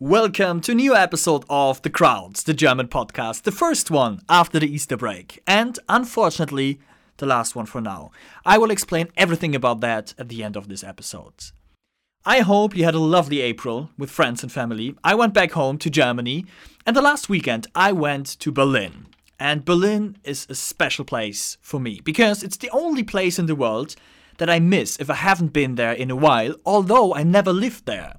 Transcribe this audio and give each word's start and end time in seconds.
Welcome 0.00 0.60
to 0.60 0.70
a 0.70 0.76
new 0.76 0.94
episode 0.94 1.44
of 1.50 1.82
The 1.82 1.90
Crowds, 1.90 2.44
the 2.44 2.54
German 2.54 2.86
podcast, 2.86 3.42
the 3.42 3.50
first 3.50 3.90
one 3.90 4.20
after 4.28 4.60
the 4.60 4.72
Easter 4.72 4.96
break, 4.96 5.42
and 5.44 5.76
unfortunately, 5.88 6.78
the 7.16 7.26
last 7.26 7.56
one 7.56 7.66
for 7.66 7.80
now. 7.80 8.12
I 8.46 8.58
will 8.58 8.70
explain 8.70 9.08
everything 9.16 9.56
about 9.56 9.80
that 9.80 10.14
at 10.16 10.28
the 10.28 10.44
end 10.44 10.54
of 10.54 10.68
this 10.68 10.84
episode. 10.84 11.46
I 12.24 12.42
hope 12.42 12.76
you 12.76 12.84
had 12.84 12.94
a 12.94 13.00
lovely 13.00 13.40
April 13.40 13.90
with 13.98 14.08
friends 14.08 14.44
and 14.44 14.52
family. 14.52 14.94
I 15.02 15.16
went 15.16 15.34
back 15.34 15.50
home 15.50 15.78
to 15.78 15.90
Germany, 15.90 16.46
and 16.86 16.94
the 16.94 17.02
last 17.02 17.28
weekend 17.28 17.66
I 17.74 17.90
went 17.90 18.38
to 18.38 18.52
Berlin. 18.52 19.08
And 19.40 19.64
Berlin 19.64 20.16
is 20.22 20.46
a 20.48 20.54
special 20.54 21.04
place 21.04 21.58
for 21.60 21.80
me 21.80 22.00
because 22.04 22.44
it's 22.44 22.58
the 22.58 22.70
only 22.70 23.02
place 23.02 23.36
in 23.36 23.46
the 23.46 23.56
world 23.56 23.96
that 24.36 24.48
I 24.48 24.60
miss 24.60 24.96
if 25.00 25.10
I 25.10 25.14
haven't 25.14 25.52
been 25.52 25.74
there 25.74 25.92
in 25.92 26.08
a 26.08 26.16
while, 26.16 26.54
although 26.64 27.14
I 27.14 27.24
never 27.24 27.52
lived 27.52 27.86
there. 27.86 28.14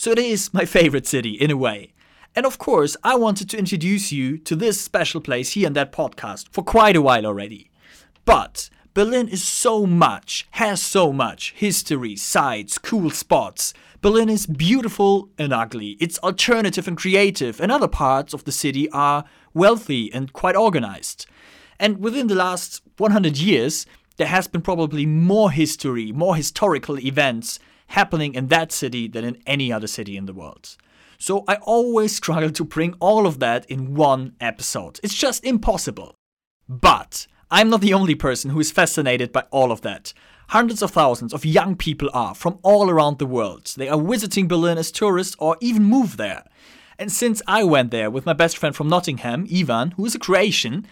So 0.00 0.12
it 0.12 0.18
is 0.18 0.54
my 0.54 0.64
favorite 0.64 1.06
city 1.06 1.32
in 1.32 1.50
a 1.50 1.58
way. 1.58 1.92
And 2.34 2.46
of 2.46 2.56
course, 2.56 2.96
I 3.04 3.16
wanted 3.16 3.50
to 3.50 3.58
introduce 3.58 4.10
you 4.10 4.38
to 4.38 4.56
this 4.56 4.80
special 4.80 5.20
place 5.20 5.50
here 5.50 5.66
in 5.66 5.74
that 5.74 5.92
podcast 5.92 6.48
for 6.50 6.64
quite 6.64 6.96
a 6.96 7.02
while 7.02 7.26
already. 7.26 7.70
But 8.24 8.70
Berlin 8.94 9.28
is 9.28 9.46
so 9.46 9.84
much, 9.84 10.48
has 10.52 10.82
so 10.82 11.12
much 11.12 11.52
history, 11.54 12.16
sights, 12.16 12.78
cool 12.78 13.10
spots. 13.10 13.74
Berlin 14.00 14.30
is 14.30 14.46
beautiful 14.46 15.28
and 15.36 15.52
ugly. 15.52 15.98
It's 16.00 16.18
alternative 16.20 16.88
and 16.88 16.96
creative, 16.96 17.60
and 17.60 17.70
other 17.70 17.86
parts 17.86 18.32
of 18.32 18.44
the 18.44 18.52
city 18.52 18.88
are 18.92 19.26
wealthy 19.52 20.10
and 20.14 20.32
quite 20.32 20.56
organized. 20.56 21.26
And 21.78 21.98
within 21.98 22.28
the 22.28 22.34
last 22.34 22.80
100 22.96 23.36
years, 23.36 23.84
there 24.16 24.28
has 24.28 24.48
been 24.48 24.62
probably 24.62 25.04
more 25.04 25.50
history, 25.50 26.10
more 26.10 26.36
historical 26.36 26.98
events 26.98 27.58
happening 27.90 28.34
in 28.34 28.48
that 28.48 28.72
city 28.72 29.08
than 29.08 29.24
in 29.24 29.42
any 29.46 29.72
other 29.72 29.86
city 29.86 30.16
in 30.16 30.26
the 30.26 30.34
world. 30.34 30.76
So 31.18 31.44
I 31.46 31.56
always 31.56 32.14
struggle 32.22 32.50
to 32.50 32.64
bring 32.64 32.94
all 33.00 33.26
of 33.26 33.38
that 33.40 33.66
in 33.70 33.94
one 33.94 34.34
episode. 34.40 35.00
It's 35.02 35.14
just 35.14 35.44
impossible. 35.44 36.14
But 36.68 37.26
I'm 37.50 37.68
not 37.68 37.80
the 37.80 37.94
only 37.94 38.14
person 38.14 38.50
who 38.50 38.60
is 38.60 38.70
fascinated 38.70 39.32
by 39.32 39.44
all 39.50 39.72
of 39.72 39.80
that. 39.82 40.12
Hundreds 40.48 40.82
of 40.82 40.90
thousands 40.90 41.32
of 41.32 41.44
young 41.44 41.76
people 41.76 42.08
are 42.12 42.34
from 42.34 42.58
all 42.62 42.90
around 42.90 43.18
the 43.18 43.26
world. 43.26 43.72
They 43.76 43.88
are 43.88 44.00
visiting 44.00 44.48
Berlin 44.48 44.78
as 44.78 44.90
tourists 44.90 45.36
or 45.38 45.56
even 45.60 45.84
move 45.84 46.16
there. 46.16 46.44
And 46.98 47.10
since 47.10 47.40
I 47.46 47.64
went 47.64 47.90
there 47.90 48.10
with 48.10 48.26
my 48.26 48.32
best 48.34 48.58
friend 48.58 48.74
from 48.74 48.88
Nottingham, 48.88 49.46
Ivan, 49.52 49.92
who 49.92 50.04
is 50.06 50.14
a 50.14 50.18
Croatian, 50.18 50.86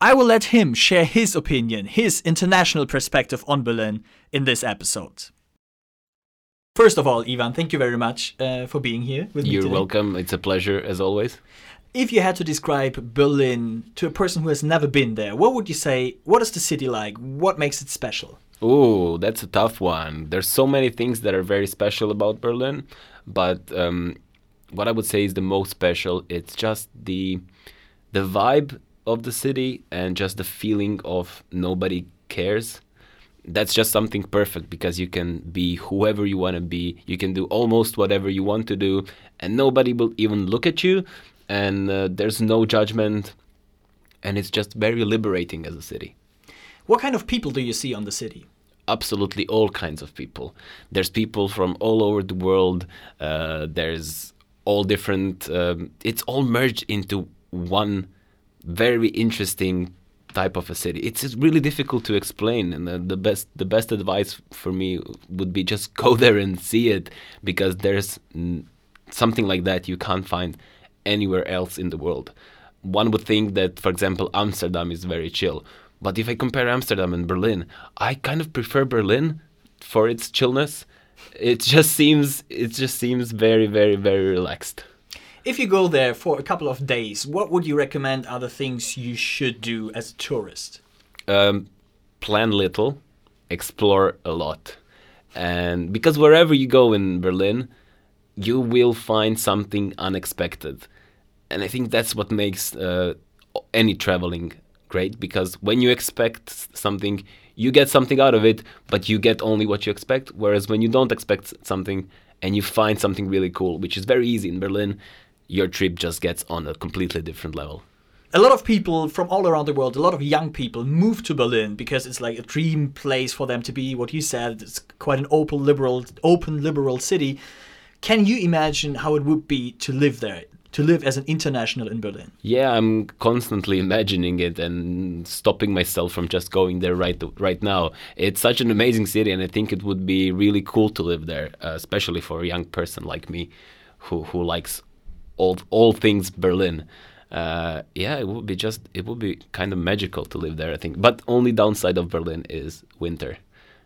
I 0.00 0.12
will 0.14 0.26
let 0.26 0.44
him 0.44 0.74
share 0.74 1.04
his 1.04 1.36
opinion, 1.36 1.86
his 1.86 2.20
international 2.22 2.86
perspective 2.86 3.44
on 3.46 3.62
Berlin 3.62 4.02
in 4.32 4.44
this 4.44 4.64
episode. 4.64 5.24
First 6.74 6.96
of 6.96 7.06
all, 7.06 7.22
Ivan, 7.28 7.52
thank 7.52 7.74
you 7.74 7.78
very 7.78 7.98
much 7.98 8.34
uh, 8.40 8.66
for 8.66 8.80
being 8.80 9.02
here 9.02 9.28
with 9.34 9.46
You're 9.46 9.60
me 9.60 9.68
today. 9.68 9.72
welcome. 9.74 10.16
It's 10.16 10.32
a 10.32 10.38
pleasure 10.38 10.80
as 10.80 11.02
always. 11.02 11.36
If 11.92 12.10
you 12.10 12.22
had 12.22 12.34
to 12.36 12.44
describe 12.44 13.12
Berlin 13.12 13.84
to 13.96 14.06
a 14.06 14.10
person 14.10 14.42
who 14.42 14.48
has 14.48 14.62
never 14.62 14.86
been 14.86 15.14
there, 15.14 15.36
what 15.36 15.52
would 15.52 15.68
you 15.68 15.74
say? 15.74 16.16
What 16.24 16.40
is 16.40 16.50
the 16.50 16.60
city 16.60 16.88
like? 16.88 17.18
What 17.18 17.58
makes 17.58 17.82
it 17.82 17.90
special? 17.90 18.38
Oh, 18.62 19.18
that's 19.18 19.42
a 19.42 19.46
tough 19.48 19.82
one. 19.82 20.30
There's 20.30 20.48
so 20.48 20.66
many 20.66 20.88
things 20.88 21.20
that 21.20 21.34
are 21.34 21.42
very 21.42 21.66
special 21.66 22.10
about 22.10 22.40
Berlin, 22.40 22.86
but 23.26 23.60
um, 23.76 24.16
what 24.70 24.88
I 24.88 24.92
would 24.92 25.04
say 25.04 25.24
is 25.24 25.34
the 25.34 25.42
most 25.42 25.70
special. 25.70 26.24
It's 26.30 26.56
just 26.56 26.88
the 26.94 27.38
the 28.12 28.26
vibe 28.26 28.80
of 29.06 29.24
the 29.24 29.32
city 29.32 29.84
and 29.90 30.16
just 30.16 30.38
the 30.38 30.44
feeling 30.44 31.00
of 31.04 31.44
nobody 31.52 32.06
cares. 32.30 32.80
That's 33.44 33.74
just 33.74 33.90
something 33.90 34.22
perfect 34.22 34.70
because 34.70 35.00
you 35.00 35.08
can 35.08 35.38
be 35.38 35.76
whoever 35.76 36.24
you 36.24 36.38
want 36.38 36.54
to 36.54 36.60
be. 36.60 37.02
You 37.06 37.18
can 37.18 37.32
do 37.32 37.46
almost 37.46 37.96
whatever 37.96 38.30
you 38.30 38.44
want 38.44 38.68
to 38.68 38.76
do, 38.76 39.04
and 39.40 39.56
nobody 39.56 39.92
will 39.92 40.12
even 40.16 40.46
look 40.46 40.66
at 40.66 40.84
you. 40.84 41.04
And 41.48 41.90
uh, 41.90 42.08
there's 42.10 42.40
no 42.40 42.64
judgment, 42.64 43.34
and 44.22 44.38
it's 44.38 44.50
just 44.50 44.74
very 44.74 45.04
liberating 45.04 45.66
as 45.66 45.74
a 45.74 45.82
city. 45.82 46.14
What 46.86 47.00
kind 47.00 47.14
of 47.14 47.26
people 47.26 47.50
do 47.50 47.60
you 47.60 47.72
see 47.72 47.94
on 47.94 48.04
the 48.04 48.12
city? 48.12 48.46
absolutely 48.88 49.46
all 49.46 49.68
kinds 49.68 50.02
of 50.02 50.14
people. 50.14 50.54
There's 50.90 51.10
people 51.10 51.48
from 51.48 51.76
all 51.80 52.02
over 52.02 52.22
the 52.22 52.34
world. 52.34 52.86
Uh, 53.20 53.66
there's 53.70 54.32
all 54.64 54.84
different. 54.84 55.48
Um, 55.50 55.90
it's 56.04 56.22
all 56.22 56.42
merged 56.42 56.84
into 56.88 57.28
one 57.50 58.08
very 58.64 59.08
interesting 59.08 59.94
type 60.34 60.56
of 60.56 60.70
a 60.70 60.74
city. 60.74 61.00
It's 61.00 61.34
really 61.34 61.60
difficult 61.60 62.04
to 62.04 62.14
explain, 62.14 62.72
and 62.72 62.86
the, 62.86 62.98
the 62.98 63.16
best 63.16 63.48
the 63.56 63.64
best 63.64 63.92
advice 63.92 64.40
for 64.50 64.72
me 64.72 65.00
would 65.28 65.52
be 65.52 65.64
just 65.64 65.94
go 66.04 66.16
there 66.16 66.38
and 66.38 66.58
see 66.60 66.90
it 66.90 67.10
because 67.44 67.76
there's 67.78 68.18
something 69.10 69.46
like 69.46 69.64
that 69.64 69.88
you 69.88 69.96
can't 69.96 70.26
find 70.26 70.56
anywhere 71.04 71.46
else 71.48 71.78
in 71.78 71.90
the 71.90 71.96
world. 71.96 72.32
One 72.82 73.10
would 73.12 73.24
think 73.24 73.54
that, 73.54 73.78
for 73.78 73.90
example, 73.90 74.30
Amsterdam 74.34 74.90
is 74.90 75.04
very 75.04 75.30
chill, 75.30 75.64
but 76.00 76.18
if 76.18 76.28
I 76.28 76.34
compare 76.34 76.68
Amsterdam 76.68 77.14
and 77.14 77.26
Berlin, 77.26 77.66
I 77.96 78.14
kind 78.14 78.40
of 78.40 78.52
prefer 78.52 78.84
Berlin 78.84 79.40
for 79.80 80.08
its 80.08 80.30
chillness. 80.30 80.84
It 81.38 81.60
just 81.60 81.92
seems 81.92 82.42
it 82.48 82.68
just 82.68 82.98
seems 82.98 83.30
very 83.30 83.66
very 83.66 83.96
very 83.96 84.30
relaxed. 84.30 84.84
If 85.44 85.58
you 85.58 85.66
go 85.66 85.88
there 85.88 86.14
for 86.14 86.38
a 86.38 86.42
couple 86.42 86.68
of 86.68 86.86
days, 86.86 87.26
what 87.26 87.50
would 87.50 87.66
you 87.66 87.76
recommend 87.76 88.26
are 88.26 88.38
the 88.38 88.48
things 88.48 88.96
you 88.96 89.16
should 89.16 89.60
do 89.60 89.90
as 89.92 90.12
a 90.12 90.14
tourist? 90.14 90.80
Um, 91.26 91.66
plan 92.20 92.52
little, 92.52 92.98
explore 93.50 94.18
a 94.24 94.30
lot, 94.30 94.76
and 95.34 95.92
because 95.92 96.16
wherever 96.16 96.54
you 96.54 96.68
go 96.68 96.92
in 96.92 97.20
Berlin, 97.20 97.68
you 98.36 98.60
will 98.60 98.94
find 98.94 99.38
something 99.38 99.94
unexpected, 99.98 100.86
and 101.50 101.62
I 101.62 101.66
think 101.66 101.90
that's 101.90 102.14
what 102.14 102.30
makes 102.30 102.76
uh, 102.76 103.14
any 103.74 103.94
traveling 103.94 104.52
great. 104.88 105.18
Because 105.18 105.54
when 105.54 105.80
you 105.82 105.90
expect 105.90 106.76
something, 106.76 107.24
you 107.56 107.72
get 107.72 107.88
something 107.88 108.20
out 108.20 108.34
of 108.34 108.44
it, 108.44 108.62
but 108.86 109.08
you 109.08 109.18
get 109.18 109.42
only 109.42 109.66
what 109.66 109.86
you 109.86 109.90
expect. 109.90 110.30
Whereas 110.36 110.68
when 110.68 110.82
you 110.82 110.88
don't 110.88 111.10
expect 111.10 111.52
something 111.66 112.08
and 112.42 112.54
you 112.54 112.62
find 112.62 113.00
something 113.00 113.28
really 113.28 113.50
cool, 113.50 113.78
which 113.78 113.96
is 113.96 114.04
very 114.04 114.28
easy 114.28 114.48
in 114.48 114.60
Berlin, 114.60 115.00
your 115.52 115.68
trip 115.68 115.96
just 115.96 116.22
gets 116.22 116.44
on 116.48 116.66
a 116.66 116.74
completely 116.74 117.20
different 117.20 117.54
level. 117.54 117.82
A 118.32 118.40
lot 118.40 118.52
of 118.52 118.64
people 118.64 119.08
from 119.08 119.28
all 119.28 119.46
around 119.46 119.66
the 119.66 119.74
world, 119.74 119.94
a 119.96 120.00
lot 120.00 120.14
of 120.14 120.22
young 120.22 120.50
people 120.50 120.84
move 120.84 121.22
to 121.24 121.34
Berlin 121.34 121.74
because 121.74 122.06
it's 122.06 122.22
like 122.22 122.38
a 122.38 122.42
dream 122.42 122.88
place 122.92 123.34
for 123.34 123.46
them 123.46 123.62
to 123.64 123.72
be. 123.72 123.94
What 123.94 124.14
you 124.14 124.22
said, 124.22 124.62
it's 124.62 124.78
quite 124.98 125.18
an 125.18 125.26
open 125.30 125.62
liberal, 125.66 126.06
open 126.24 126.62
liberal 126.62 126.98
city. 126.98 127.38
Can 128.00 128.24
you 128.24 128.38
imagine 128.38 128.94
how 128.94 129.14
it 129.14 129.24
would 129.26 129.46
be 129.46 129.72
to 129.72 129.92
live 129.92 130.20
there, 130.20 130.44
to 130.72 130.82
live 130.82 131.04
as 131.04 131.18
an 131.18 131.24
international 131.26 131.88
in 131.88 132.00
Berlin? 132.00 132.32
Yeah, 132.40 132.72
I'm 132.72 133.08
constantly 133.18 133.78
imagining 133.86 134.40
it 134.40 134.58
and 134.58 135.28
stopping 135.28 135.74
myself 135.74 136.12
from 136.12 136.28
just 136.28 136.50
going 136.50 136.78
there 136.78 136.96
right 136.96 137.22
right 137.38 137.62
now. 137.62 137.90
It's 138.16 138.40
such 138.40 138.62
an 138.62 138.70
amazing 138.70 139.04
city, 139.04 139.30
and 139.30 139.42
I 139.42 139.48
think 139.48 139.70
it 139.70 139.82
would 139.82 140.06
be 140.06 140.32
really 140.32 140.62
cool 140.62 140.88
to 140.88 141.02
live 141.02 141.26
there, 141.26 141.50
uh, 141.60 141.74
especially 141.76 142.22
for 142.22 142.40
a 142.40 142.46
young 142.46 142.64
person 142.64 143.04
like 143.04 143.28
me, 143.28 143.50
who 143.98 144.22
who 144.24 144.42
likes 144.42 144.80
all 145.36 145.58
all 145.70 145.92
things 145.92 146.30
Berlin. 146.30 146.84
Uh, 147.30 147.82
yeah, 147.94 148.18
it 148.18 148.28
would 148.28 148.46
be 148.46 148.56
just 148.56 148.80
it 148.94 149.06
would 149.06 149.18
be 149.18 149.38
kind 149.52 149.72
of 149.72 149.78
magical 149.78 150.24
to 150.26 150.38
live 150.38 150.56
there. 150.56 150.72
I 150.72 150.76
think, 150.76 151.00
but 151.00 151.22
only 151.26 151.52
downside 151.52 151.96
of 151.98 152.08
Berlin 152.08 152.44
is 152.50 152.84
winter 152.98 153.38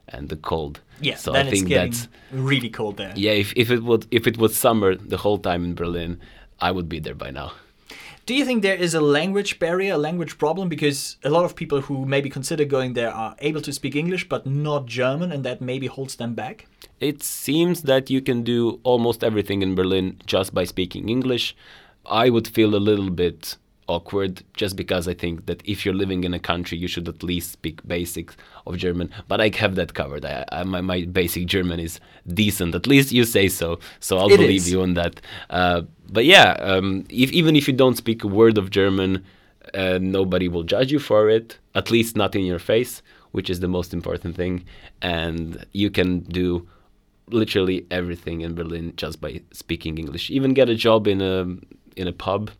and 0.09 0.29
the 0.29 0.37
cold. 0.37 0.81
Yeah, 1.01 1.17
so 1.17 1.35
I 1.35 1.45
think 1.51 1.69
that's 1.69 2.09
really 2.33 2.71
cold 2.71 2.97
there. 2.97 3.13
yeah. 3.17 3.33
If 3.33 3.53
if 3.57 3.71
it 3.71 3.83
would 3.83 4.07
if 4.11 4.27
it 4.27 4.39
was 4.39 4.57
summer 4.57 4.95
the 4.95 5.17
whole 5.17 5.39
time 5.39 5.65
in 5.65 5.75
Berlin, 5.75 6.19
I 6.61 6.71
would 6.73 6.89
be 6.89 7.01
there 7.01 7.15
by 7.15 7.31
now. 7.31 7.53
Do 8.27 8.35
you 8.35 8.45
think 8.45 8.63
there 8.63 8.75
is 8.75 8.93
a 8.93 9.01
language 9.01 9.61
barrier, 9.61 9.95
a 9.95 9.99
language 9.99 10.37
problem? 10.37 10.69
Because 10.69 11.17
a 11.23 11.31
lot 11.31 11.45
of 11.45 11.55
people 11.55 11.83
who 11.83 12.05
maybe 12.05 12.29
consider 12.29 12.65
going 12.65 12.95
there 12.95 13.13
are 13.13 13.37
able 13.39 13.61
to 13.61 13.73
speak 13.73 13.95
English 13.95 14.29
but 14.29 14.45
not 14.45 14.87
German, 14.87 15.31
and 15.31 15.45
that 15.45 15.61
maybe 15.61 15.87
holds 15.87 16.17
them 16.17 16.35
back. 16.35 16.67
It 16.99 17.23
seems 17.23 17.83
that 17.83 18.11
you 18.11 18.21
can 18.21 18.43
do 18.43 18.81
almost 18.83 19.23
everything 19.23 19.63
in 19.63 19.77
Berlin 19.77 20.21
just 20.27 20.53
by 20.53 20.65
speaking 20.65 21.09
English. 21.09 21.55
I 22.05 22.29
would 22.31 22.49
feel 22.49 22.75
a 22.75 22.83
little 22.83 23.11
bit 23.11 23.57
awkward 23.89 24.43
just 24.55 24.75
because 24.75 25.07
I 25.07 25.15
think 25.15 25.47
that 25.47 25.63
if 25.65 25.85
you're 25.85 25.95
living 25.95 26.25
in 26.25 26.35
a 26.35 26.41
country, 26.41 26.77
you 26.77 26.89
should 26.89 27.09
at 27.09 27.23
least 27.23 27.53
speak 27.53 27.87
basics 27.87 28.37
of 28.67 28.77
German. 28.77 29.11
But 29.29 29.41
I 29.41 29.53
have 29.57 29.77
that 29.77 29.95
covered. 29.95 30.25
I, 30.25 30.45
I, 30.51 30.65
my, 30.65 30.81
my 30.81 31.05
basic 31.05 31.47
German 31.47 31.79
is 31.79 32.01
decent. 32.27 32.75
At 32.75 32.89
least 32.89 33.13
you 33.13 33.25
say 33.25 33.49
so. 33.49 33.79
So 34.01 34.19
I'll 34.19 34.33
It 34.33 34.39
believe 34.39 34.63
is. 34.63 34.73
you 34.73 34.83
on 34.83 34.95
that. 34.95 35.21
Uh, 35.49 35.83
but 36.11 36.25
yeah, 36.25 36.53
um, 36.61 37.05
if, 37.09 37.33
even 37.33 37.57
if 37.57 37.67
you 37.69 37.75
don't 37.75 37.97
speak 37.97 38.25
a 38.25 38.29
word 38.29 38.59
of 38.59 38.71
German, 38.71 39.25
uh, 39.75 39.99
nobody 40.01 40.49
will 40.49 40.63
judge 40.63 40.93
you 40.93 40.99
for 40.99 41.29
it, 41.29 41.59
at 41.75 41.91
least 41.91 42.17
not 42.17 42.35
in 42.35 42.45
your 42.45 42.59
face, 42.59 43.03
which 43.33 43.51
is 43.51 43.61
the 43.61 43.69
most 43.69 43.93
important 43.93 44.37
thing. 44.37 44.65
And 45.03 45.65
you 45.73 45.91
can 45.91 46.21
do 46.21 46.69
literally 47.31 47.87
everything 47.91 48.41
in 48.43 48.55
Berlin 48.55 48.93
just 48.97 49.21
by 49.21 49.43
speaking 49.53 49.99
English. 49.99 50.31
Even 50.31 50.55
get 50.55 50.69
a 50.69 50.75
job 50.75 51.07
in 51.07 51.21
a 51.21 51.47
in 51.97 52.07
a 52.07 52.13
pub, 52.13 52.51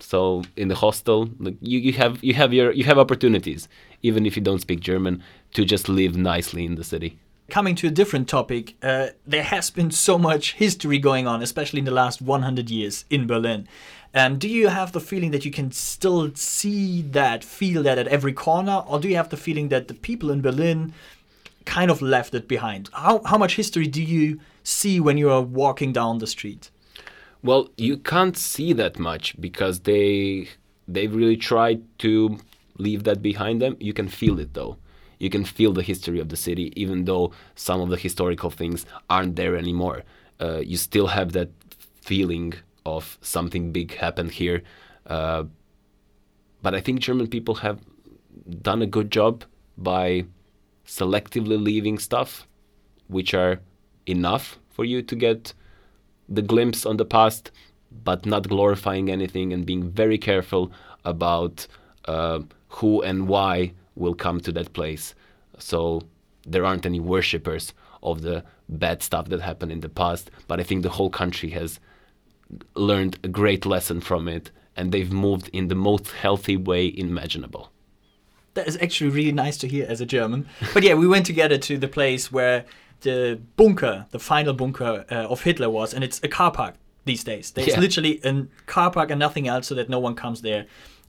so 0.00 0.42
in 0.56 0.68
the 0.68 0.74
hostel, 0.74 1.30
like 1.38 1.56
you, 1.60 1.78
you 1.78 1.92
have 1.92 2.22
you 2.22 2.34
have 2.34 2.52
your 2.52 2.72
you 2.72 2.84
have 2.84 2.98
opportunities, 2.98 3.68
even 4.02 4.26
if 4.26 4.36
you 4.36 4.42
don't 4.42 4.60
speak 4.60 4.80
German, 4.80 5.22
to 5.54 5.64
just 5.64 5.88
live 5.88 6.16
nicely 6.16 6.64
in 6.64 6.74
the 6.74 6.84
city. 6.84 7.18
Coming 7.50 7.74
to 7.76 7.86
a 7.86 7.90
different 7.90 8.28
topic, 8.28 8.76
uh, 8.82 9.08
there 9.26 9.42
has 9.42 9.70
been 9.70 9.90
so 9.90 10.18
much 10.18 10.54
history 10.54 10.98
going 10.98 11.26
on, 11.26 11.42
especially 11.42 11.78
in 11.78 11.84
the 11.84 11.90
last 11.90 12.20
100 12.20 12.70
years 12.70 13.04
in 13.10 13.26
Berlin. 13.26 13.66
Um, 14.14 14.38
do 14.38 14.48
you 14.48 14.68
have 14.68 14.92
the 14.92 15.00
feeling 15.00 15.30
that 15.32 15.44
you 15.44 15.50
can 15.50 15.70
still 15.72 16.34
see 16.34 17.02
that, 17.02 17.44
feel 17.44 17.82
that 17.82 17.98
at 17.98 18.08
every 18.08 18.32
corner, 18.32 18.84
or 18.86 18.98
do 19.00 19.08
you 19.08 19.16
have 19.16 19.28
the 19.28 19.36
feeling 19.36 19.68
that 19.68 19.88
the 19.88 19.94
people 19.94 20.30
in 20.30 20.40
Berlin 20.40 20.92
kind 21.64 21.90
of 21.90 22.00
left 22.00 22.34
it 22.34 22.48
behind? 22.48 22.88
How, 22.92 23.22
how 23.24 23.38
much 23.38 23.56
history 23.56 23.86
do 23.86 24.02
you 24.02 24.40
see 24.62 25.00
when 25.00 25.18
you 25.18 25.30
are 25.30 25.42
walking 25.42 25.92
down 25.92 26.18
the 26.18 26.26
street? 26.26 26.70
Well, 27.42 27.68
you 27.76 27.98
can't 27.98 28.36
see 28.36 28.72
that 28.72 28.98
much 28.98 29.40
because 29.40 29.80
they 29.80 30.48
they 30.88 31.06
really 31.06 31.36
tried 31.36 31.82
to 31.98 32.38
leave 32.78 33.04
that 33.04 33.22
behind 33.22 33.60
them. 33.60 33.76
You 33.78 33.92
can 33.92 34.08
feel 34.08 34.40
it 34.40 34.54
though. 34.54 34.78
You 35.18 35.30
can 35.30 35.44
feel 35.44 35.72
the 35.72 35.82
history 35.82 36.20
of 36.20 36.28
the 36.28 36.36
city, 36.36 36.72
even 36.76 37.04
though 37.04 37.32
some 37.54 37.80
of 37.80 37.88
the 37.90 37.96
historical 37.96 38.50
things 38.50 38.86
aren't 39.10 39.36
there 39.36 39.56
anymore. 39.56 40.04
Uh, 40.40 40.58
you 40.58 40.76
still 40.76 41.08
have 41.08 41.32
that 41.32 41.50
feeling 42.00 42.54
of 42.86 43.18
something 43.20 43.72
big 43.72 43.94
happened 43.96 44.32
here. 44.32 44.62
Uh, 45.06 45.44
but 46.62 46.74
I 46.74 46.80
think 46.80 47.00
German 47.00 47.28
people 47.28 47.56
have 47.56 47.80
done 48.62 48.82
a 48.82 48.86
good 48.86 49.10
job 49.10 49.44
by 49.76 50.24
selectively 50.86 51.62
leaving 51.62 51.98
stuff 51.98 52.46
which 53.08 53.34
are 53.34 53.60
enough 54.06 54.58
for 54.70 54.84
you 54.84 55.02
to 55.02 55.14
get 55.16 55.52
the 56.28 56.42
glimpse 56.42 56.84
on 56.84 56.96
the 56.96 57.04
past, 57.04 57.50
but 58.04 58.26
not 58.26 58.48
glorifying 58.48 59.10
anything 59.10 59.52
and 59.52 59.64
being 59.64 59.90
very 59.90 60.18
careful 60.18 60.70
about 61.04 61.66
uh, 62.04 62.40
who 62.68 63.02
and 63.02 63.28
why 63.28 63.72
will 63.98 64.14
come 64.14 64.40
to 64.40 64.52
that 64.52 64.72
place. 64.72 65.14
So 65.58 66.02
there 66.46 66.64
aren't 66.64 66.86
any 66.86 67.00
worshippers 67.00 67.74
of 68.02 68.22
the 68.22 68.44
bad 68.68 69.02
stuff 69.02 69.28
that 69.28 69.40
happened 69.40 69.72
in 69.72 69.80
the 69.80 69.88
past, 69.88 70.30
but 70.46 70.60
I 70.60 70.62
think 70.62 70.82
the 70.82 70.90
whole 70.90 71.10
country 71.10 71.50
has 71.50 71.80
learned 72.74 73.18
a 73.22 73.28
great 73.28 73.66
lesson 73.66 74.00
from 74.00 74.28
it 74.28 74.50
and 74.76 74.92
they've 74.92 75.12
moved 75.12 75.50
in 75.52 75.68
the 75.68 75.74
most 75.74 76.12
healthy 76.12 76.56
way 76.56 76.86
imaginable. 76.96 77.72
That 78.54 78.68
is 78.68 78.78
actually 78.80 79.10
really 79.10 79.32
nice 79.32 79.56
to 79.58 79.68
hear 79.68 79.86
as 79.88 80.00
a 80.00 80.06
German. 80.06 80.48
But 80.72 80.82
yeah, 80.82 80.94
we 80.94 81.06
went 81.06 81.26
together 81.26 81.58
to 81.58 81.78
the 81.78 81.88
place 81.88 82.32
where 82.32 82.64
the 83.00 83.40
bunker, 83.56 84.06
the 84.10 84.18
final 84.18 84.54
bunker 84.54 85.04
uh, 85.10 85.14
of 85.14 85.42
Hitler 85.42 85.70
was, 85.70 85.94
and 85.94 86.02
it's 86.02 86.20
a 86.22 86.28
car 86.28 86.50
park 86.50 86.74
these 87.04 87.24
days. 87.24 87.50
There's 87.50 87.68
yeah. 87.68 87.80
literally 87.80 88.20
a 88.24 88.46
car 88.66 88.90
park 88.90 89.10
and 89.10 89.18
nothing 89.18 89.48
else 89.48 89.66
so 89.66 89.74
that 89.74 89.88
no 89.88 89.98
one 89.98 90.14
comes 90.14 90.42
there 90.42 90.66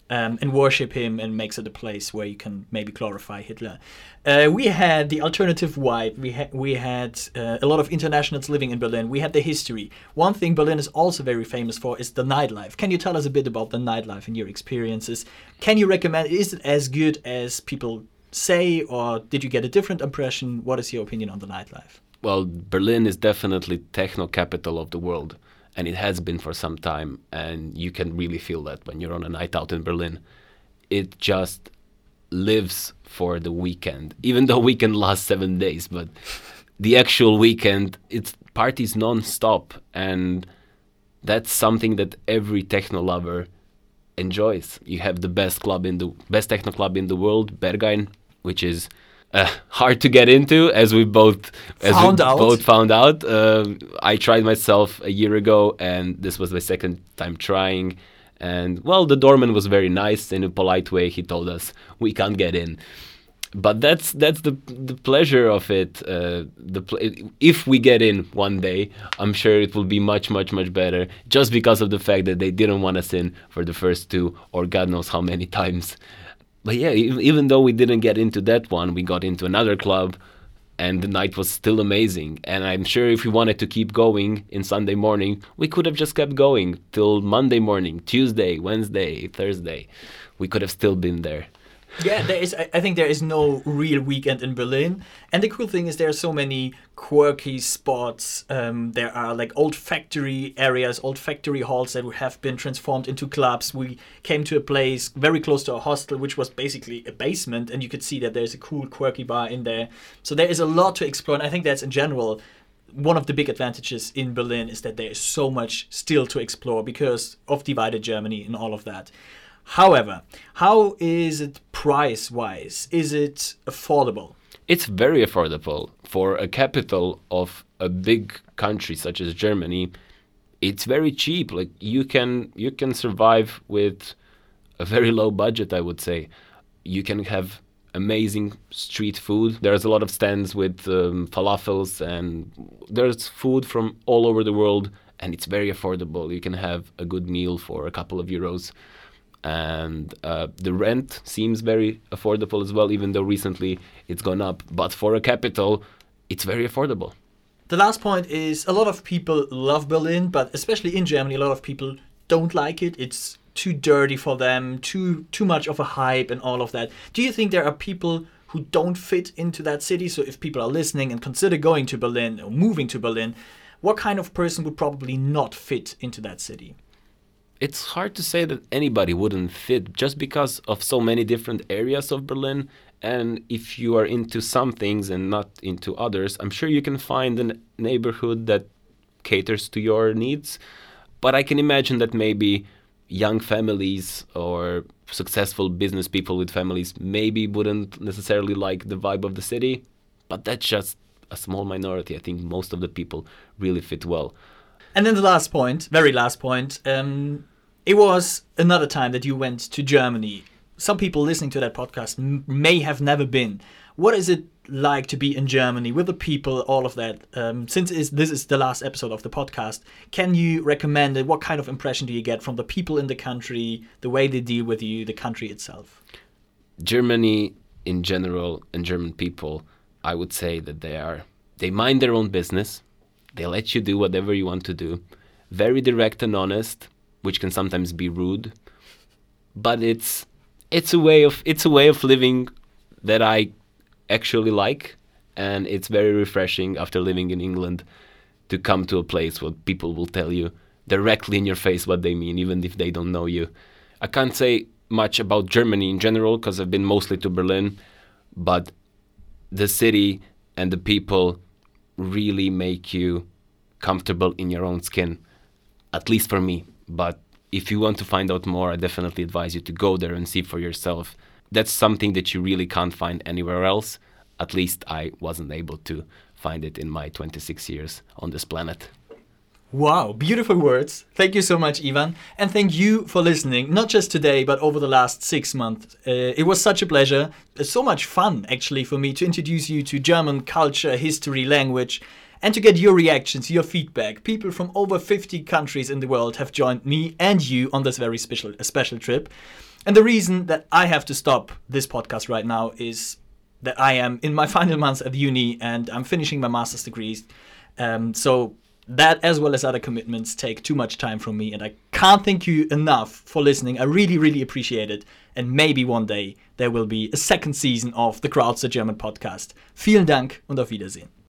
um, 0.10 0.40
and 0.42 0.54
worship 0.54 0.94
him 0.94 1.20
and 1.20 1.38
makes 1.38 1.58
it 1.58 1.68
a 1.68 1.70
place 1.70 2.14
where 2.14 2.26
you 2.26 2.36
can 2.36 2.66
maybe 2.72 2.92
glorify 2.92 3.42
Hitler. 3.42 3.80
Uh, 4.26 4.50
we 4.52 4.68
had 4.68 5.10
the 5.10 5.22
alternative 5.22 5.78
white. 5.78 6.18
We 6.18 6.32
had 6.32 6.54
we 6.54 6.76
had 6.76 7.20
uh, 7.36 7.58
a 7.62 7.66
lot 7.66 7.80
of 7.80 7.90
internationals 7.90 8.50
living 8.50 8.72
in 8.72 8.80
Berlin. 8.80 9.10
We 9.10 9.20
had 9.20 9.34
the 9.34 9.42
history. 9.42 9.92
One 10.16 10.34
thing 10.34 10.56
Berlin 10.56 10.80
is 10.80 10.88
also 10.90 11.24
very 11.24 11.46
famous 11.46 11.78
for 11.78 11.98
is 12.00 12.12
the 12.12 12.24
nightlife. 12.24 12.76
Can 12.76 12.92
you 12.92 12.98
tell 12.98 13.16
us 13.16 13.26
a 13.26 13.30
bit 13.30 13.48
about 13.48 13.70
the 13.70 13.78
nightlife 13.78 14.28
and 14.28 14.36
your 14.36 14.48
experiences? 14.48 15.26
Can 15.60 15.78
you 15.78 15.88
recommend? 15.88 16.30
Is 16.30 16.54
it 16.54 16.62
as 16.64 16.90
good 16.90 17.22
as 17.24 17.60
people 17.60 18.04
say, 18.32 18.82
or 18.82 19.20
did 19.20 19.44
you 19.44 19.50
get 19.50 19.66
a 19.66 19.70
different 19.70 20.02
impression? 20.02 20.64
What 20.64 20.80
is 20.80 20.92
your 20.92 21.04
opinion 21.04 21.30
on 21.30 21.40
the 21.40 21.48
nightlife? 21.48 22.00
Well, 22.22 22.46
Berlin 22.46 23.08
is 23.08 23.16
definitely 23.16 23.78
techno 23.94 24.28
capital 24.28 24.78
of 24.78 24.92
the 24.92 25.00
world 25.00 25.38
and 25.76 25.88
it 25.88 25.96
has 25.96 26.20
been 26.20 26.40
for 26.40 26.54
some 26.54 26.78
time. 26.78 27.20
And 27.32 27.78
you 27.78 27.92
can 27.92 28.16
really 28.16 28.38
feel 28.38 28.64
that 28.64 28.86
when 28.86 29.00
you're 29.00 29.14
on 29.14 29.24
a 29.24 29.30
night 29.30 29.56
out 29.56 29.72
in 29.72 29.84
Berlin. 29.84 30.20
It 30.90 31.20
just 31.20 31.70
lives 32.32 32.94
for 33.04 33.40
the 33.40 33.52
weekend, 33.52 34.16
even 34.24 34.46
though 34.46 34.60
weekend 34.60 34.96
lasts 34.96 35.26
seven 35.26 35.58
days. 35.58 35.88
But 35.88 36.10
the 36.80 36.98
actual 36.98 37.38
weekend, 37.38 37.98
it's 38.10 38.34
parties 38.54 38.96
non-stop, 38.96 39.74
and 39.94 40.46
that's 41.24 41.52
something 41.52 41.96
that 41.98 42.16
every 42.28 42.64
techno 42.64 43.02
lover 43.02 43.48
enjoys. 44.18 44.80
You 44.84 45.00
have 45.00 45.22
the 45.22 45.30
best 45.30 45.62
club 45.62 45.86
in 45.86 45.98
the 45.98 46.08
best 46.30 46.50
techno 46.50 46.72
club 46.72 46.98
in 46.98 47.08
the 47.08 47.16
world, 47.16 47.60
Berghain, 47.60 48.10
which 48.42 48.64
is 48.64 48.90
uh, 49.34 49.50
hard 49.70 50.02
to 50.02 50.10
get 50.10 50.28
into, 50.30 50.72
as 50.74 50.94
we 50.94 51.06
both 51.06 51.52
as 51.82 51.94
found 51.94 52.20
we 52.20 52.26
out. 52.26 52.38
both 52.38 52.64
found 52.64 52.92
out. 52.92 53.24
Uh, 53.24 53.66
I 54.02 54.18
tried 54.18 54.44
myself 54.44 55.02
a 55.04 55.12
year 55.12 55.36
ago, 55.36 55.76
and 55.80 56.16
this 56.22 56.40
was 56.40 56.52
my 56.52 56.60
second 56.60 57.02
time 57.18 57.38
trying. 57.38 57.98
And 58.40 58.80
well, 58.84 59.06
the 59.06 59.18
doorman 59.18 59.54
was 59.54 59.66
very 59.68 59.90
nice 59.90 60.32
in 60.32 60.44
a 60.44 60.50
polite 60.50 60.92
way. 60.92 61.10
He 61.10 61.22
told 61.22 61.50
us 61.50 61.74
we 62.00 62.14
can't 62.14 62.38
get 62.38 62.56
in, 62.56 62.80
but 63.54 63.82
that's 63.82 64.14
that's 64.14 64.42
the 64.42 64.58
the 64.66 64.96
pleasure 64.96 65.48
of 65.48 65.70
it. 65.70 66.02
Uh, 66.08 66.46
the 66.58 66.82
pl 66.82 66.98
if 67.40 67.68
we 67.68 67.80
get 67.80 68.02
in 68.02 68.24
one 68.34 68.60
day, 68.62 68.90
I'm 69.20 69.34
sure 69.34 69.62
it 69.62 69.76
will 69.76 69.84
be 69.84 70.00
much 70.00 70.30
much 70.30 70.52
much 70.52 70.72
better. 70.74 71.08
Just 71.28 71.52
because 71.52 71.82
of 71.82 71.90
the 71.90 72.00
fact 72.00 72.26
that 72.26 72.40
they 72.40 72.52
didn't 72.52 72.82
want 72.82 72.98
us 72.98 73.14
in 73.14 73.36
for 73.50 73.64
the 73.66 73.74
first 73.74 74.10
two, 74.10 74.36
or 74.54 74.66
God 74.66 74.90
knows 74.90 75.10
how 75.10 75.22
many 75.22 75.46
times 75.62 75.98
but 76.64 76.76
yeah, 76.76 76.92
even 76.92 77.48
though 77.48 77.62
we 77.62 77.72
didn't 77.72 78.02
get 78.02 78.18
into 78.18 78.42
that 78.42 78.70
one, 78.70 78.94
we 78.94 79.04
got 79.04 79.24
into 79.24 79.46
another 79.46 79.76
club, 79.76 80.18
and 80.78 81.02
the 81.02 81.08
night 81.08 81.38
was 81.38 81.50
still 81.50 81.80
amazing. 81.80 82.40
And 82.46 82.64
I'm 82.66 82.84
sure 82.84 83.10
if 83.10 83.26
we 83.26 83.32
wanted 83.32 83.60
to 83.60 83.68
keep 83.68 83.94
going 83.94 84.46
in 84.50 84.64
Sunday 84.64 84.96
morning, 84.96 85.44
we 85.58 85.68
could 85.68 85.86
have 85.86 85.96
just 85.96 86.16
kept 86.16 86.36
going 86.36 86.80
till 86.92 87.22
Monday 87.22 87.60
morning, 87.60 88.02
Tuesday, 88.06 88.60
Wednesday, 88.60 89.28
Thursday. 89.28 89.88
We 90.38 90.48
could 90.48 90.62
have 90.62 90.72
still 90.72 90.96
been 90.96 91.22
there. 91.22 91.48
Yeah, 92.04 92.22
there 92.26 92.42
is. 92.42 92.56
I 92.56 92.80
think 92.80 92.96
there 92.96 93.06
is 93.08 93.22
no 93.22 93.62
real 93.66 94.02
weekend 94.02 94.42
in 94.42 94.56
Berlin, 94.56 95.04
and 95.34 95.44
the 95.44 95.50
cool 95.50 95.68
thing 95.68 95.88
is 95.88 95.98
there 95.98 96.08
are 96.08 96.14
so 96.14 96.32
many 96.32 96.74
quirky 96.96 97.60
spots. 97.60 98.46
Um, 98.50 98.94
there 98.94 99.16
are 99.16 99.36
like 99.36 99.52
old 99.56 99.76
factory 99.76 100.54
areas, 100.56 101.00
old 101.04 101.20
factory 101.20 101.62
halls 101.62 101.94
that 101.94 102.06
have 102.16 102.40
been 102.42 102.56
transformed 102.56 103.08
into 103.08 103.28
clubs. 103.28 103.74
We 103.74 103.98
came 104.24 104.44
to 104.46 104.58
a 104.58 104.62
place 104.62 105.10
very 105.10 105.42
close 105.42 105.64
to 105.64 105.74
a 105.74 105.80
hostel, 105.80 106.18
which 106.18 106.38
was 106.38 106.50
basically 106.50 107.04
a 107.06 107.12
basement, 107.12 107.70
and 107.70 107.84
you 107.84 107.90
could 107.90 108.04
see 108.04 108.20
that 108.22 108.34
there's 108.34 108.54
a 108.54 108.58
cool 108.58 108.88
quirky 108.88 109.24
bar 109.24 109.50
in 109.50 109.64
there. 109.64 109.90
So 110.24 110.36
there 110.36 110.48
is 110.48 110.60
a 110.60 110.66
lot 110.66 110.96
to 110.98 111.06
explore, 111.06 111.36
and 111.36 111.44
I 111.44 111.50
think 111.50 111.64
that's 111.66 111.84
in 111.84 111.92
general 111.92 112.40
one 112.94 113.18
of 113.18 113.28
the 113.28 113.34
big 113.34 113.50
advantages 113.50 114.12
in 114.16 114.34
Berlin 114.34 114.70
is 114.70 114.82
that 114.82 114.98
there 114.98 115.12
is 115.12 115.20
so 115.20 115.52
much 115.52 115.88
still 115.90 116.26
to 116.28 116.40
explore 116.40 116.84
because 116.84 117.38
of 117.48 117.64
divided 117.64 118.02
Germany 118.02 118.44
and 118.44 118.56
all 118.56 118.74
of 118.74 118.84
that. 118.86 119.12
However, 119.74 120.24
how 120.56 120.96
is 120.98 121.42
it 121.42 121.60
price 121.72 122.32
wise? 122.32 122.88
Is 122.90 123.14
it 123.14 123.54
affordable? 123.68 124.34
It's 124.68 124.86
very 124.88 125.24
affordable 125.24 125.92
for 126.04 126.36
a 126.38 126.48
capital 126.48 127.22
of 127.30 127.64
a 127.80 127.88
big 127.88 128.40
country 128.56 128.96
such 128.96 129.22
as 129.22 129.36
Germany. 129.36 129.92
It's 130.60 130.86
very 130.86 131.12
cheap. 131.12 131.52
Like 131.52 131.70
you 131.80 132.04
can 132.04 132.52
you 132.56 132.72
can 132.72 132.96
survive 132.96 133.62
with 133.68 134.16
a 134.80 134.86
very 134.86 135.12
low 135.12 135.30
budget, 135.30 135.72
I 135.72 135.82
would 135.82 136.02
say. 136.02 136.30
You 136.84 137.04
can 137.04 137.24
have 137.26 137.62
amazing 137.94 138.54
street 138.72 139.18
food. 139.20 139.60
There's 139.62 139.86
a 139.86 139.90
lot 139.90 140.02
of 140.02 140.10
stands 140.10 140.56
with 140.56 140.88
um, 140.88 141.28
falafels, 141.28 142.02
and 142.02 142.52
there's 142.90 143.28
food 143.28 143.68
from 143.68 143.98
all 144.08 144.26
over 144.26 144.44
the 144.44 144.54
world, 144.54 144.90
and 145.20 145.32
it's 145.32 145.46
very 145.46 145.72
affordable. 145.72 146.34
You 146.34 146.42
can 146.42 146.54
have 146.54 146.92
a 146.98 147.06
good 147.06 147.30
meal 147.30 147.60
for 147.60 147.86
a 147.86 147.92
couple 147.92 148.20
of 148.20 148.28
euros 148.28 148.72
and 149.44 150.14
uh, 150.24 150.48
the 150.58 150.74
rent 150.74 151.22
seems 151.24 151.62
very 151.62 152.02
affordable 152.12 152.62
as 152.62 152.74
well, 152.74 152.92
even 152.92 153.14
though 153.14 153.22
recently 153.22 153.80
it's 154.08 154.22
gone 154.22 154.42
up. 154.42 154.64
But 154.72 154.94
for 154.94 155.16
a 155.16 155.22
capital, 155.22 155.84
it's 156.30 156.44
very 156.44 156.68
affordable. 156.68 157.14
The 157.70 157.78
last 157.78 158.02
point 158.02 158.26
is 158.28 158.66
a 158.66 158.74
lot 158.74 158.88
of 158.88 159.04
people 159.04 159.48
love 159.52 159.88
Berlin, 159.88 160.30
but 160.30 160.54
especially 160.54 160.96
in 160.96 161.06
Germany, 161.06 161.36
a 161.36 161.40
lot 161.40 161.52
of 161.52 161.62
people 161.62 161.96
don't 162.28 162.54
like 162.54 162.82
it. 162.82 162.96
It's 162.98 163.38
too 163.54 163.74
dirty 163.74 164.18
for 164.18 164.38
them, 164.38 164.80
too 164.80 165.26
too 165.32 165.46
much 165.46 165.68
of 165.68 165.80
a 165.80 165.84
hype 165.84 166.32
and 166.32 166.42
all 166.42 166.62
of 166.62 166.72
that. 166.72 166.90
Do 167.14 167.22
you 167.22 167.32
think 167.32 167.52
there 167.52 167.66
are 167.66 167.72
people 167.72 168.26
who 168.48 168.62
don't 168.72 168.98
fit 168.98 169.32
into 169.38 169.62
that 169.64 169.84
city? 169.84 170.08
So 170.10 170.24
if 170.24 170.40
people 170.40 170.62
are 170.62 170.68
listening 170.68 171.12
and 171.12 171.22
consider 171.22 171.58
going 171.58 171.86
to 171.88 171.98
Berlin 171.98 172.40
or 172.40 172.50
moving 172.50 172.88
to 172.88 173.00
Berlin, 173.00 173.36
what 173.82 173.98
kind 173.98 174.20
of 174.20 174.34
person 174.34 174.64
would 174.64 174.78
probably 174.78 175.18
not 175.18 175.54
fit 175.54 175.96
into 176.00 176.22
that 176.22 176.42
city? 176.42 176.76
It's 177.60 177.88
hard 177.88 178.16
to 178.16 178.24
say 178.24 178.46
that 178.46 178.64
anybody 178.72 179.14
wouldn't 179.14 179.52
fit 179.52 179.94
just 179.94 180.18
because 180.18 180.60
of 180.68 180.82
so 180.82 181.02
many 181.02 181.24
different 181.24 181.62
areas 181.70 182.12
of 182.12 182.26
Berlin. 182.26 182.70
And 183.02 183.44
if 183.50 183.78
you 183.78 183.98
are 183.98 184.06
into 184.06 184.42
some 184.42 184.72
things 184.72 185.10
and 185.10 185.30
not 185.30 185.50
into 185.62 185.96
others, 185.96 186.38
I'm 186.40 186.50
sure 186.50 186.70
you 186.70 186.82
can 186.82 186.98
find 186.98 187.40
a 187.40 187.58
neighborhood 187.78 188.46
that 188.48 188.68
caters 189.24 189.68
to 189.70 189.80
your 189.80 190.14
needs. 190.14 190.60
But 191.22 191.36
I 191.36 191.44
can 191.44 191.60
imagine 191.60 191.98
that 192.00 192.14
maybe 192.14 192.66
young 193.10 193.40
families 193.40 194.26
or 194.36 194.86
successful 195.12 195.70
business 195.70 196.08
people 196.08 196.38
with 196.38 196.52
families 196.52 196.94
maybe 197.00 197.48
wouldn't 197.48 198.00
necessarily 198.00 198.54
like 198.54 198.88
the 198.88 198.96
vibe 198.96 199.26
of 199.26 199.36
the 199.36 199.42
city. 199.42 199.84
But 200.30 200.46
that's 200.46 200.66
just 200.66 200.98
a 201.32 201.36
small 201.36 201.66
minority. 201.66 202.16
I 202.16 202.20
think 202.20 202.42
most 202.42 202.72
of 202.72 202.80
the 202.80 202.88
people 202.88 203.26
really 203.58 203.82
fit 203.82 204.06
well. 204.06 204.34
And 204.96 205.06
then 205.06 205.16
the 205.16 205.22
last 205.22 205.52
point, 205.52 205.88
very 205.92 206.12
last 206.12 206.40
point, 206.40 206.80
um, 206.86 207.48
it 207.86 207.96
was 207.96 208.44
another 208.58 208.88
time 208.88 209.12
that 209.12 209.26
you 209.26 209.36
went 209.36 209.60
to 209.60 209.84
Germany. 209.84 210.44
Some 210.78 210.98
people 210.98 211.22
listening 211.22 211.50
to 211.52 211.60
that 211.60 211.74
podcast 211.74 212.18
may 212.48 212.80
have 212.80 213.02
never 213.02 213.26
been. 213.26 213.62
What 213.96 214.14
is 214.14 214.30
it 214.30 214.46
like 214.72 215.08
to 215.08 215.18
be 215.18 215.36
in 215.36 215.48
Germany 215.48 215.92
with 215.92 216.06
the 216.06 216.14
people, 216.14 216.62
all 216.62 216.86
of 216.86 216.96
that. 216.96 217.26
Um, 217.34 217.68
since 217.68 217.92
is, 217.92 218.12
this 218.12 218.32
is 218.32 218.46
the 218.46 218.58
last 218.58 218.84
episode 218.84 219.12
of 219.12 219.24
the 219.24 219.30
podcast, 219.30 219.82
can 220.12 220.36
you 220.36 220.62
recommend 220.64 221.18
it? 221.18 221.26
What 221.26 221.42
kind 221.42 221.60
of 221.60 221.68
impression 221.68 222.08
do 222.08 222.14
you 222.14 222.22
get 222.22 222.44
from 222.44 222.56
the 222.56 222.64
people 222.64 222.98
in 222.98 223.08
the 223.08 223.16
country, 223.16 223.84
the 224.02 224.10
way 224.10 224.28
they 224.28 224.42
deal 224.42 224.66
with 224.66 224.82
you, 224.82 225.06
the 225.06 225.14
country 225.14 225.50
itself? 225.50 226.04
Germany 226.84 227.54
in 227.86 228.04
general 228.04 228.64
and 228.74 228.86
German 228.86 229.14
people, 229.14 229.64
I 230.04 230.16
would 230.16 230.32
say 230.32 230.60
that 230.60 230.82
they 230.82 230.98
are 230.98 231.24
they 231.58 231.72
mind 231.72 232.02
their 232.02 232.14
own 232.14 232.30
business. 232.30 232.84
They 233.34 233.46
let 233.46 233.74
you 233.76 233.82
do 233.82 233.98
whatever 233.98 234.34
you 234.34 234.46
want 234.46 234.66
to 234.66 234.74
do. 234.74 235.04
Very 235.52 235.82
direct 235.82 236.24
and 236.24 236.36
honest, 236.36 236.88
which 237.22 237.40
can 237.40 237.52
sometimes 237.52 237.94
be 237.94 238.10
rude, 238.10 238.54
but 239.56 239.82
it's 239.82 240.26
it's 240.72 240.94
a 240.94 241.00
way 241.00 241.24
of 241.24 241.42
it's 241.46 241.66
a 241.66 241.70
way 241.70 241.88
of 241.88 242.04
living 242.04 242.48
that 243.04 243.22
I 243.22 243.50
actually 244.10 244.52
like, 244.52 244.96
and 245.36 245.66
it's 245.68 245.88
very 245.88 246.14
refreshing 246.14 246.78
after 246.78 247.00
living 247.00 247.32
in 247.32 247.42
England 247.42 247.84
to 248.50 248.58
come 248.58 248.86
to 248.86 248.98
a 248.98 249.04
place 249.04 249.42
where 249.42 249.52
people 249.52 249.94
will 249.94 250.08
tell 250.08 250.32
you 250.32 250.52
directly 250.88 251.38
in 251.38 251.46
your 251.46 251.56
face 251.56 251.86
what 251.86 252.02
they 252.02 252.16
mean, 252.16 252.40
even 252.40 252.64
if 252.64 252.78
they 252.78 252.92
don't 252.92 253.12
know 253.12 253.26
you. 253.26 253.48
I 254.02 254.08
can't 254.08 254.36
say 254.36 254.66
much 254.90 255.20
about 255.20 255.46
Germany 255.46 255.90
in 255.90 256.00
general 256.00 256.38
because 256.38 256.60
I've 256.60 256.72
been 256.72 256.86
mostly 256.86 257.18
to 257.18 257.30
Berlin, 257.30 257.78
but 258.36 258.72
the 259.52 259.68
city 259.68 260.22
and 260.58 260.72
the 260.72 260.78
people 260.78 261.40
really 262.00 262.50
make 262.50 262.94
you 262.94 263.28
comfortable 263.80 264.34
in 264.38 264.50
your 264.50 264.66
own 264.66 264.82
skin, 264.82 265.20
at 265.94 266.10
least 266.10 266.30
for 266.30 266.42
me. 266.42 266.66
But 266.88 267.20
if 267.52 267.70
you 267.70 267.80
want 267.80 267.98
to 267.98 268.06
find 268.06 268.32
out 268.32 268.46
more, 268.46 268.72
I 268.72 268.76
definitely 268.76 269.24
advise 269.24 269.54
you 269.54 269.62
to 269.62 269.72
go 269.72 269.98
there 269.98 270.14
and 270.14 270.28
see 270.28 270.42
for 270.42 270.60
yourself. 270.60 271.16
That's 271.52 271.72
something 271.72 272.14
that 272.14 272.34
you 272.34 272.42
really 272.42 272.68
can't 272.68 272.94
find 272.94 273.22
anywhere 273.26 273.66
else. 273.66 274.00
At 274.40 274.54
least 274.54 274.84
I 274.88 275.12
wasn't 275.20 275.52
able 275.52 275.78
to 275.78 276.06
find 276.36 276.64
it 276.64 276.78
in 276.78 276.90
my 276.90 277.10
26 277.10 277.70
years 277.70 278.02
on 278.18 278.30
this 278.30 278.46
planet. 278.46 278.90
Wow, 279.72 280.14
beautiful 280.14 280.56
words. 280.58 281.06
Thank 281.14 281.36
you 281.36 281.44
so 281.44 281.60
much, 281.60 281.86
Ivan. 281.86 282.16
And 282.40 282.50
thank 282.50 282.74
you 282.74 283.06
for 283.06 283.22
listening, 283.22 283.72
not 283.72 283.88
just 283.88 284.10
today, 284.10 284.44
but 284.44 284.58
over 284.60 284.80
the 284.80 284.88
last 284.88 285.22
six 285.22 285.54
months. 285.54 285.96
Uh, 286.08 286.34
it 286.36 286.48
was 286.48 286.60
such 286.60 286.82
a 286.82 286.88
pleasure. 286.88 287.30
So 287.62 287.84
much 287.84 288.06
fun, 288.06 288.48
actually, 288.50 288.84
for 288.84 288.98
me 288.98 289.14
to 289.14 289.26
introduce 289.26 289.70
you 289.70 289.84
to 289.84 290.00
German 290.00 290.42
culture, 290.42 290.98
history, 290.98 291.46
language, 291.46 292.02
and 292.42 292.52
to 292.56 292.60
get 292.60 292.78
your 292.78 292.96
reactions, 292.96 293.52
your 293.52 293.62
feedback. 293.62 294.24
People 294.24 294.50
from 294.50 294.72
over 294.74 294.98
50 294.98 295.44
countries 295.44 295.92
in 295.92 296.00
the 296.00 296.08
world 296.08 296.38
have 296.38 296.52
joined 296.52 296.84
me 296.84 297.16
and 297.20 297.48
you 297.48 297.70
on 297.72 297.84
this 297.84 298.00
very 298.00 298.18
special, 298.18 298.54
special 298.62 298.98
trip. 298.98 299.30
And 299.86 299.96
the 299.96 300.04
reason 300.04 300.48
that 300.48 300.66
I 300.72 300.88
have 300.88 301.06
to 301.06 301.14
stop 301.14 301.52
this 301.70 301.86
podcast 301.86 302.28
right 302.28 302.46
now 302.46 302.72
is 302.78 303.18
that 303.62 303.80
I 303.80 303.94
am 303.94 304.20
in 304.24 304.34
my 304.34 304.48
final 304.58 304.78
months 304.78 305.02
at 305.02 305.14
uni 305.14 305.60
and 305.62 305.92
I'm 305.92 306.06
finishing 306.06 306.40
my 306.40 306.48
master's 306.48 306.84
degrees. 306.84 307.26
Um, 307.78 308.16
so 308.16 308.56
that 308.90 309.24
as 309.24 309.40
well 309.40 309.54
as 309.54 309.64
other 309.64 309.80
commitments 309.80 310.36
take 310.36 310.64
too 310.64 310.74
much 310.74 310.98
time 310.98 311.20
from 311.20 311.38
me 311.38 311.54
and 311.54 311.62
I 311.62 311.74
can't 311.92 312.26
thank 312.26 312.48
you 312.48 312.68
enough 312.72 313.12
for 313.12 313.42
listening. 313.42 313.80
I 313.80 313.84
really, 313.84 314.18
really 314.18 314.42
appreciate 314.42 314.90
it. 314.90 315.06
And 315.36 315.52
maybe 315.52 315.86
one 315.86 316.08
day 316.08 316.36
there 316.58 316.72
will 316.72 316.88
be 316.88 317.10
a 317.14 317.18
second 317.18 317.54
season 317.54 317.94
of 317.94 318.20
the 318.22 318.30
Crowds 318.30 318.62
the 318.62 318.68
German 318.68 318.96
podcast. 318.96 319.54
Vielen 319.76 320.06
Dank 320.06 320.42
und 320.50 320.60
auf 320.60 320.72
Wiedersehen. 320.72 321.20